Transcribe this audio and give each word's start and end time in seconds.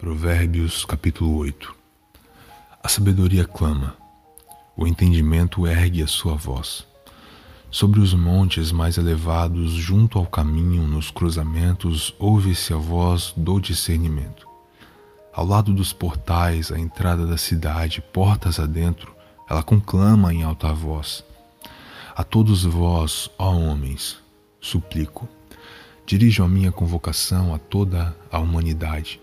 Provérbios 0.00 0.86
capítulo 0.86 1.36
8 1.36 1.76
A 2.82 2.88
sabedoria 2.88 3.44
clama, 3.44 3.94
o 4.74 4.86
entendimento 4.86 5.66
ergue 5.66 6.02
a 6.02 6.06
sua 6.06 6.34
voz. 6.36 6.86
Sobre 7.70 8.00
os 8.00 8.14
montes 8.14 8.72
mais 8.72 8.96
elevados, 8.96 9.72
junto 9.72 10.18
ao 10.18 10.24
caminho, 10.24 10.86
nos 10.86 11.10
cruzamentos, 11.10 12.14
ouve-se 12.18 12.72
a 12.72 12.78
voz 12.78 13.34
do 13.36 13.60
discernimento. 13.60 14.48
Ao 15.34 15.44
lado 15.44 15.70
dos 15.74 15.92
portais, 15.92 16.72
à 16.72 16.78
entrada 16.78 17.26
da 17.26 17.36
cidade, 17.36 18.00
portas 18.00 18.58
adentro, 18.58 19.14
ela 19.50 19.62
conclama 19.62 20.32
em 20.32 20.42
alta 20.42 20.72
voz. 20.72 21.22
A 22.16 22.24
todos 22.24 22.64
vós, 22.64 23.30
ó 23.38 23.52
homens, 23.52 24.16
suplico, 24.62 25.28
dirijo 26.06 26.42
a 26.42 26.48
minha 26.48 26.72
convocação 26.72 27.54
a 27.54 27.58
toda 27.58 28.16
a 28.32 28.38
humanidade 28.38 29.20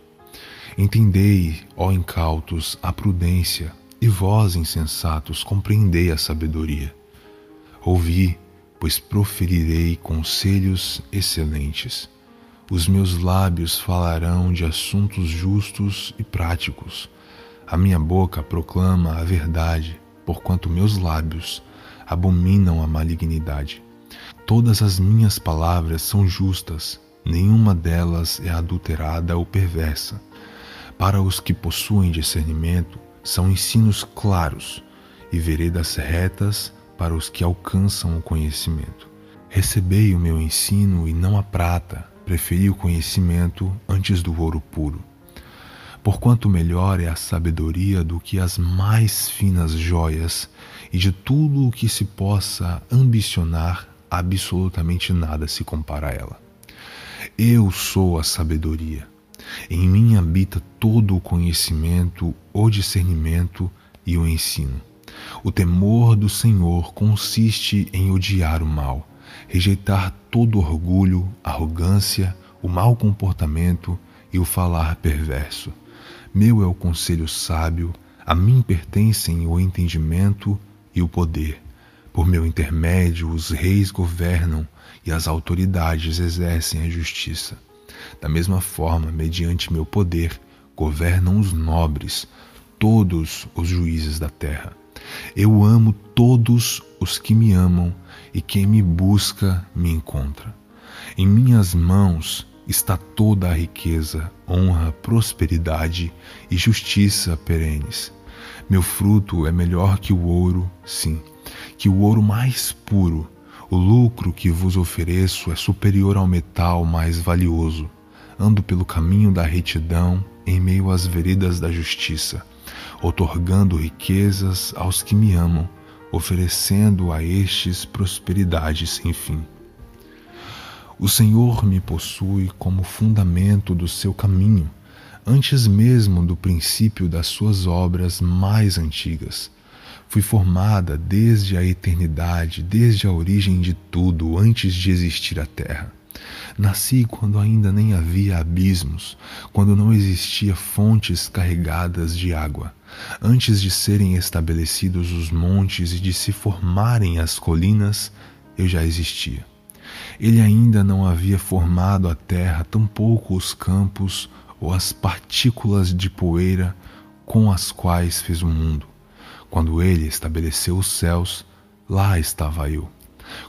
Entendei, 0.77 1.61
ó 1.75 1.91
incautos, 1.91 2.77
a 2.81 2.93
prudência, 2.93 3.73
e 3.99 4.07
vós, 4.07 4.55
insensatos, 4.55 5.43
compreendei 5.43 6.11
a 6.11 6.17
sabedoria. 6.17 6.93
Ouvi, 7.83 8.37
pois 8.79 8.99
proferirei 8.99 9.95
conselhos 9.95 11.01
excelentes. 11.11 12.09
Os 12.69 12.87
meus 12.87 13.17
lábios 13.17 13.79
falarão 13.79 14.51
de 14.51 14.65
assuntos 14.65 15.27
justos 15.29 16.13
e 16.19 16.23
práticos. 16.23 17.09
A 17.65 17.75
minha 17.75 17.99
boca 17.99 18.43
proclama 18.43 19.17
a 19.17 19.23
verdade, 19.23 19.99
porquanto 20.25 20.69
meus 20.69 20.97
lábios 20.97 21.63
abominam 22.05 22.83
a 22.83 22.87
malignidade. 22.87 23.81
Todas 24.45 24.81
as 24.81 24.99
minhas 24.99 25.39
palavras 25.39 26.01
são 26.01 26.27
justas, 26.27 26.99
nenhuma 27.25 27.73
delas 27.73 28.41
é 28.43 28.49
adulterada 28.49 29.37
ou 29.37 29.45
perversa. 29.45 30.21
Para 30.97 31.21
os 31.21 31.39
que 31.39 31.53
possuem 31.53 32.09
discernimento, 32.09 32.97
são 33.23 33.51
ensinos 33.51 34.03
claros 34.03 34.83
e 35.31 35.37
veredas 35.37 35.95
retas 35.95 36.73
para 36.97 37.13
os 37.13 37.29
que 37.29 37.43
alcançam 37.43 38.17
o 38.17 38.21
conhecimento. 38.21 39.07
Recebei 39.47 40.15
o 40.15 40.19
meu 40.19 40.41
ensino 40.41 41.07
e 41.07 41.13
não 41.13 41.37
a 41.37 41.43
prata, 41.43 42.09
preferi 42.25 42.69
o 42.69 42.75
conhecimento 42.75 43.71
antes 43.87 44.23
do 44.23 44.39
ouro 44.41 44.59
puro. 44.59 45.03
Porquanto 46.03 46.49
melhor 46.49 46.99
é 46.99 47.07
a 47.07 47.15
sabedoria 47.15 48.03
do 48.03 48.19
que 48.19 48.39
as 48.39 48.57
mais 48.57 49.29
finas 49.29 49.73
joias, 49.73 50.49
e 50.91 50.97
de 50.97 51.11
tudo 51.11 51.67
o 51.67 51.71
que 51.71 51.87
se 51.87 52.05
possa 52.05 52.81
ambicionar, 52.91 53.87
absolutamente 54.09 55.13
nada 55.13 55.47
se 55.47 55.63
compara 55.63 56.07
a 56.07 56.11
ela. 56.11 56.41
Eu 57.37 57.69
sou 57.71 58.17
a 58.17 58.23
sabedoria. 58.23 59.07
Em 59.69 59.87
mim 59.87 60.15
habita 60.15 60.61
todo 60.79 61.15
o 61.15 61.21
conhecimento, 61.21 62.33
o 62.53 62.69
discernimento 62.69 63.71
e 64.05 64.17
o 64.17 64.27
ensino. 64.27 64.81
O 65.43 65.51
temor 65.51 66.15
do 66.15 66.29
Senhor 66.29 66.93
consiste 66.93 67.87
em 67.91 68.11
odiar 68.11 68.61
o 68.61 68.65
mal, 68.65 69.07
rejeitar 69.47 70.13
todo 70.29 70.59
orgulho, 70.59 71.27
arrogância, 71.43 72.35
o 72.61 72.67
mau 72.67 72.95
comportamento 72.95 73.97
e 74.31 74.39
o 74.39 74.45
falar 74.45 74.95
perverso. 74.97 75.71
Meu 76.33 76.61
é 76.61 76.65
o 76.65 76.73
conselho 76.73 77.27
sábio, 77.27 77.93
a 78.25 78.35
mim 78.35 78.61
pertencem 78.61 79.47
o 79.47 79.59
entendimento 79.59 80.59
e 80.93 81.01
o 81.01 81.07
poder. 81.07 81.61
Por 82.11 82.27
meu 82.27 82.45
intermédio, 82.45 83.29
os 83.29 83.51
reis 83.51 83.91
governam 83.91 84.67
e 85.05 85.11
as 85.11 85.27
autoridades 85.27 86.19
exercem 86.19 86.81
a 86.81 86.89
justiça. 86.89 87.57
Da 88.21 88.29
mesma 88.29 88.61
forma, 88.61 89.11
mediante 89.11 89.71
meu 89.71 89.85
poder, 89.85 90.39
governam 90.75 91.39
os 91.39 91.53
nobres, 91.53 92.27
todos 92.77 93.47
os 93.55 93.67
juízes 93.67 94.19
da 94.19 94.29
terra. 94.29 94.73
Eu 95.35 95.63
amo 95.63 95.93
todos 96.13 96.83
os 96.99 97.17
que 97.17 97.33
me 97.33 97.53
amam, 97.53 97.93
e 98.33 98.41
quem 98.41 98.65
me 98.65 98.81
busca 98.81 99.65
me 99.75 99.91
encontra. 99.91 100.55
Em 101.17 101.25
minhas 101.25 101.73
mãos 101.73 102.47
está 102.67 102.97
toda 102.97 103.49
a 103.49 103.53
riqueza, 103.53 104.31
honra, 104.47 104.91
prosperidade 104.91 106.13
e 106.51 106.57
justiça 106.57 107.37
perenes. 107.37 108.13
Meu 108.69 108.81
fruto 108.81 109.47
é 109.47 109.51
melhor 109.51 109.99
que 109.99 110.13
o 110.13 110.23
ouro, 110.23 110.69
sim, 110.85 111.21
que 111.77 111.89
o 111.89 111.99
ouro 111.99 112.21
mais 112.21 112.71
puro. 112.71 113.27
O 113.69 113.77
lucro 113.77 114.31
que 114.31 114.49
vos 114.49 114.77
ofereço 114.77 115.51
é 115.51 115.55
superior 115.55 116.17
ao 116.17 116.27
metal 116.27 116.85
mais 116.85 117.19
valioso 117.19 117.89
ando 118.39 118.61
pelo 118.61 118.85
caminho 118.85 119.31
da 119.31 119.43
retidão 119.43 120.23
em 120.45 120.59
meio 120.59 120.91
às 120.91 121.05
veredas 121.05 121.59
da 121.59 121.71
justiça, 121.71 122.45
otorgando 123.01 123.75
riquezas 123.75 124.73
aos 124.75 125.01
que 125.01 125.15
me 125.15 125.33
amam, 125.33 125.67
oferecendo 126.11 127.11
a 127.11 127.21
estes 127.21 127.83
prosperidade 127.83 128.87
sem 128.87 129.11
fim. 129.13 129.43
O 130.99 131.07
Senhor 131.07 131.65
me 131.65 131.79
possui 131.79 132.49
como 132.57 132.83
fundamento 132.83 133.75
do 133.75 133.87
seu 133.87 134.13
caminho, 134.13 134.69
antes 135.25 135.67
mesmo 135.67 136.25
do 136.25 136.35
princípio 136.35 137.07
das 137.07 137.27
suas 137.27 137.67
obras 137.67 138.21
mais 138.21 138.77
antigas. 138.77 139.51
Fui 140.09 140.21
formada 140.21 140.97
desde 140.97 141.57
a 141.57 141.63
eternidade, 141.63 142.63
desde 142.63 143.05
a 143.05 143.11
origem 143.11 143.59
de 143.59 143.73
tudo, 143.73 144.37
antes 144.37 144.73
de 144.73 144.89
existir 144.89 145.39
a 145.39 145.45
terra. 145.45 145.96
Nasci 146.57 147.05
quando 147.05 147.37
ainda 147.37 147.71
nem 147.71 147.93
havia 147.93 148.39
abismos, 148.39 149.15
quando 149.53 149.75
não 149.75 149.93
existia 149.93 150.55
fontes 150.55 151.29
carregadas 151.29 152.17
de 152.17 152.33
água, 152.33 152.73
antes 153.21 153.61
de 153.61 153.69
serem 153.69 154.15
estabelecidos 154.15 155.11
os 155.11 155.29
montes 155.29 155.93
e 155.93 155.99
de 155.99 156.11
se 156.11 156.31
formarem 156.31 157.19
as 157.19 157.37
colinas, 157.37 158.11
eu 158.57 158.67
já 158.67 158.83
existia. 158.83 159.45
Ele 160.19 160.41
ainda 160.41 160.83
não 160.83 161.05
havia 161.05 161.37
formado 161.37 162.09
a 162.09 162.15
terra, 162.15 162.63
tampouco 162.63 163.35
os 163.35 163.53
campos 163.53 164.27
ou 164.59 164.73
as 164.73 164.91
partículas 164.91 165.93
de 165.93 166.09
poeira 166.09 166.75
com 167.23 167.51
as 167.51 167.71
quais 167.71 168.19
fez 168.19 168.41
o 168.41 168.47
mundo. 168.47 168.87
Quando 169.47 169.79
ele 169.79 170.07
estabeleceu 170.07 170.75
os 170.75 170.87
céus, 170.87 171.45
lá 171.87 172.17
estava 172.17 172.67
eu 172.67 172.89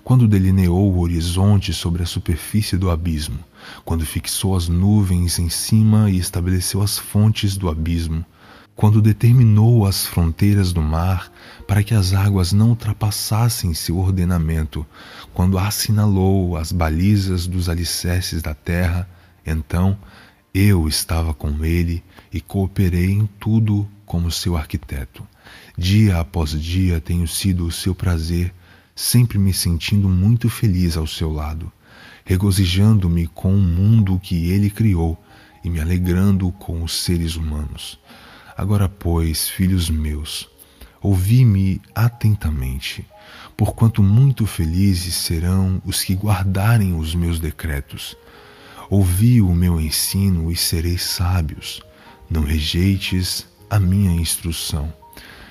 quando 0.02 0.28
delineou 0.28 0.92
o 0.92 1.00
horizonte 1.00 1.72
sobre 1.72 2.02
a 2.02 2.06
superfície 2.06 2.76
do 2.76 2.90
abismo, 2.90 3.38
quando 3.84 4.06
fixou 4.06 4.56
as 4.56 4.68
nuvens 4.68 5.38
em 5.38 5.48
cima 5.48 6.10
e 6.10 6.18
estabeleceu 6.18 6.82
as 6.82 6.98
fontes 6.98 7.56
do 7.56 7.68
abismo, 7.68 8.24
quando 8.74 9.02
determinou 9.02 9.86
as 9.86 10.06
fronteiras 10.06 10.72
do 10.72 10.80
mar 10.80 11.32
para 11.66 11.82
que 11.82 11.94
as 11.94 12.14
águas 12.14 12.52
não 12.52 12.68
ultrapassassem 12.68 13.74
seu 13.74 13.98
ordenamento, 13.98 14.86
quando 15.34 15.58
assinalou 15.58 16.56
as 16.56 16.70
balizas 16.70 17.46
dos 17.46 17.68
alicerces 17.68 18.40
da 18.40 18.54
terra, 18.54 19.08
então 19.44 19.98
eu 20.54 20.88
estava 20.88 21.34
com 21.34 21.64
ele 21.64 22.04
e 22.32 22.40
cooperei 22.40 23.10
em 23.10 23.26
tudo 23.38 23.88
como 24.06 24.30
seu 24.30 24.56
arquiteto. 24.56 25.26
Dia 25.76 26.20
após 26.20 26.50
dia 26.50 27.00
tenho 27.00 27.26
sido 27.26 27.66
o 27.66 27.72
seu 27.72 27.94
prazer 27.94 28.54
sempre 28.98 29.38
me 29.38 29.54
sentindo 29.54 30.09
muito 30.09 30.50
feliz 30.50 30.97
ao 30.97 31.06
seu 31.06 31.32
lado, 31.32 31.70
regozijando-me 32.25 33.28
com 33.28 33.54
o 33.54 33.60
mundo 33.60 34.19
que 34.19 34.50
ele 34.50 34.69
criou 34.69 35.16
e 35.62 35.70
me 35.70 35.81
alegrando 35.81 36.50
com 36.50 36.82
os 36.82 37.04
seres 37.04 37.37
humanos. 37.37 37.97
Agora, 38.56 38.88
pois, 38.88 39.48
filhos 39.48 39.88
meus, 39.88 40.48
ouvi-me 41.00 41.81
atentamente, 41.94 43.06
porquanto 43.56 44.03
muito 44.03 44.47
felizes 44.47 45.14
serão 45.14 45.81
os 45.84 46.03
que 46.03 46.16
guardarem 46.16 46.92
os 46.92 47.14
meus 47.14 47.38
decretos. 47.38 48.17
Ouvi 48.90 49.40
o 49.40 49.55
meu 49.55 49.81
ensino 49.81 50.50
e 50.50 50.56
sereis 50.56 51.05
sábios. 51.05 51.81
Não 52.28 52.43
rejeites 52.43 53.46
a 53.70 53.78
minha 53.78 54.11
instrução. 54.11 54.93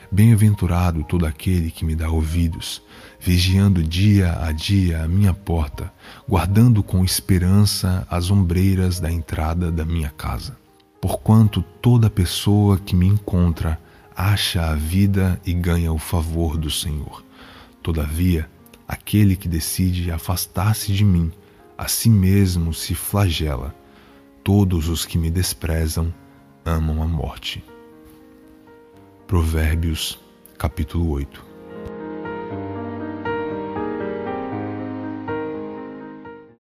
Bem-aventurado 0.09 1.03
todo 1.03 1.25
aquele 1.25 1.69
que 1.69 1.83
me 1.83 1.93
dá 1.93 2.09
ouvidos, 2.09 2.81
vigiando 3.19 3.83
dia 3.83 4.41
a 4.41 4.53
dia 4.53 5.03
a 5.03 5.07
minha 5.07 5.33
porta, 5.33 5.91
guardando 6.27 6.81
com 6.81 7.03
esperança 7.03 8.07
as 8.09 8.31
ombreiras 8.31 9.01
da 9.01 9.11
entrada 9.11 9.69
da 9.69 9.83
minha 9.83 10.09
casa. 10.09 10.57
Porquanto 11.01 11.61
toda 11.81 12.09
pessoa 12.09 12.77
que 12.77 12.95
me 12.95 13.05
encontra 13.05 13.77
acha 14.15 14.69
a 14.69 14.75
vida 14.75 15.39
e 15.45 15.53
ganha 15.53 15.91
o 15.91 15.99
favor 15.99 16.57
do 16.57 16.71
Senhor. 16.71 17.23
Todavia, 17.83 18.49
aquele 18.87 19.35
que 19.35 19.49
decide 19.49 20.09
afastar-se 20.09 20.93
de 20.93 21.03
mim, 21.03 21.31
a 21.77 21.87
si 21.89 22.09
mesmo 22.09 22.73
se 22.73 22.95
flagela. 22.95 23.75
Todos 24.41 24.87
os 24.87 25.05
que 25.05 25.17
me 25.17 25.29
desprezam 25.29 26.13
amam 26.65 27.03
a 27.03 27.07
morte. 27.07 27.63
Provérbios, 29.27 30.17
capítulo 30.57 31.11
8 31.11 31.46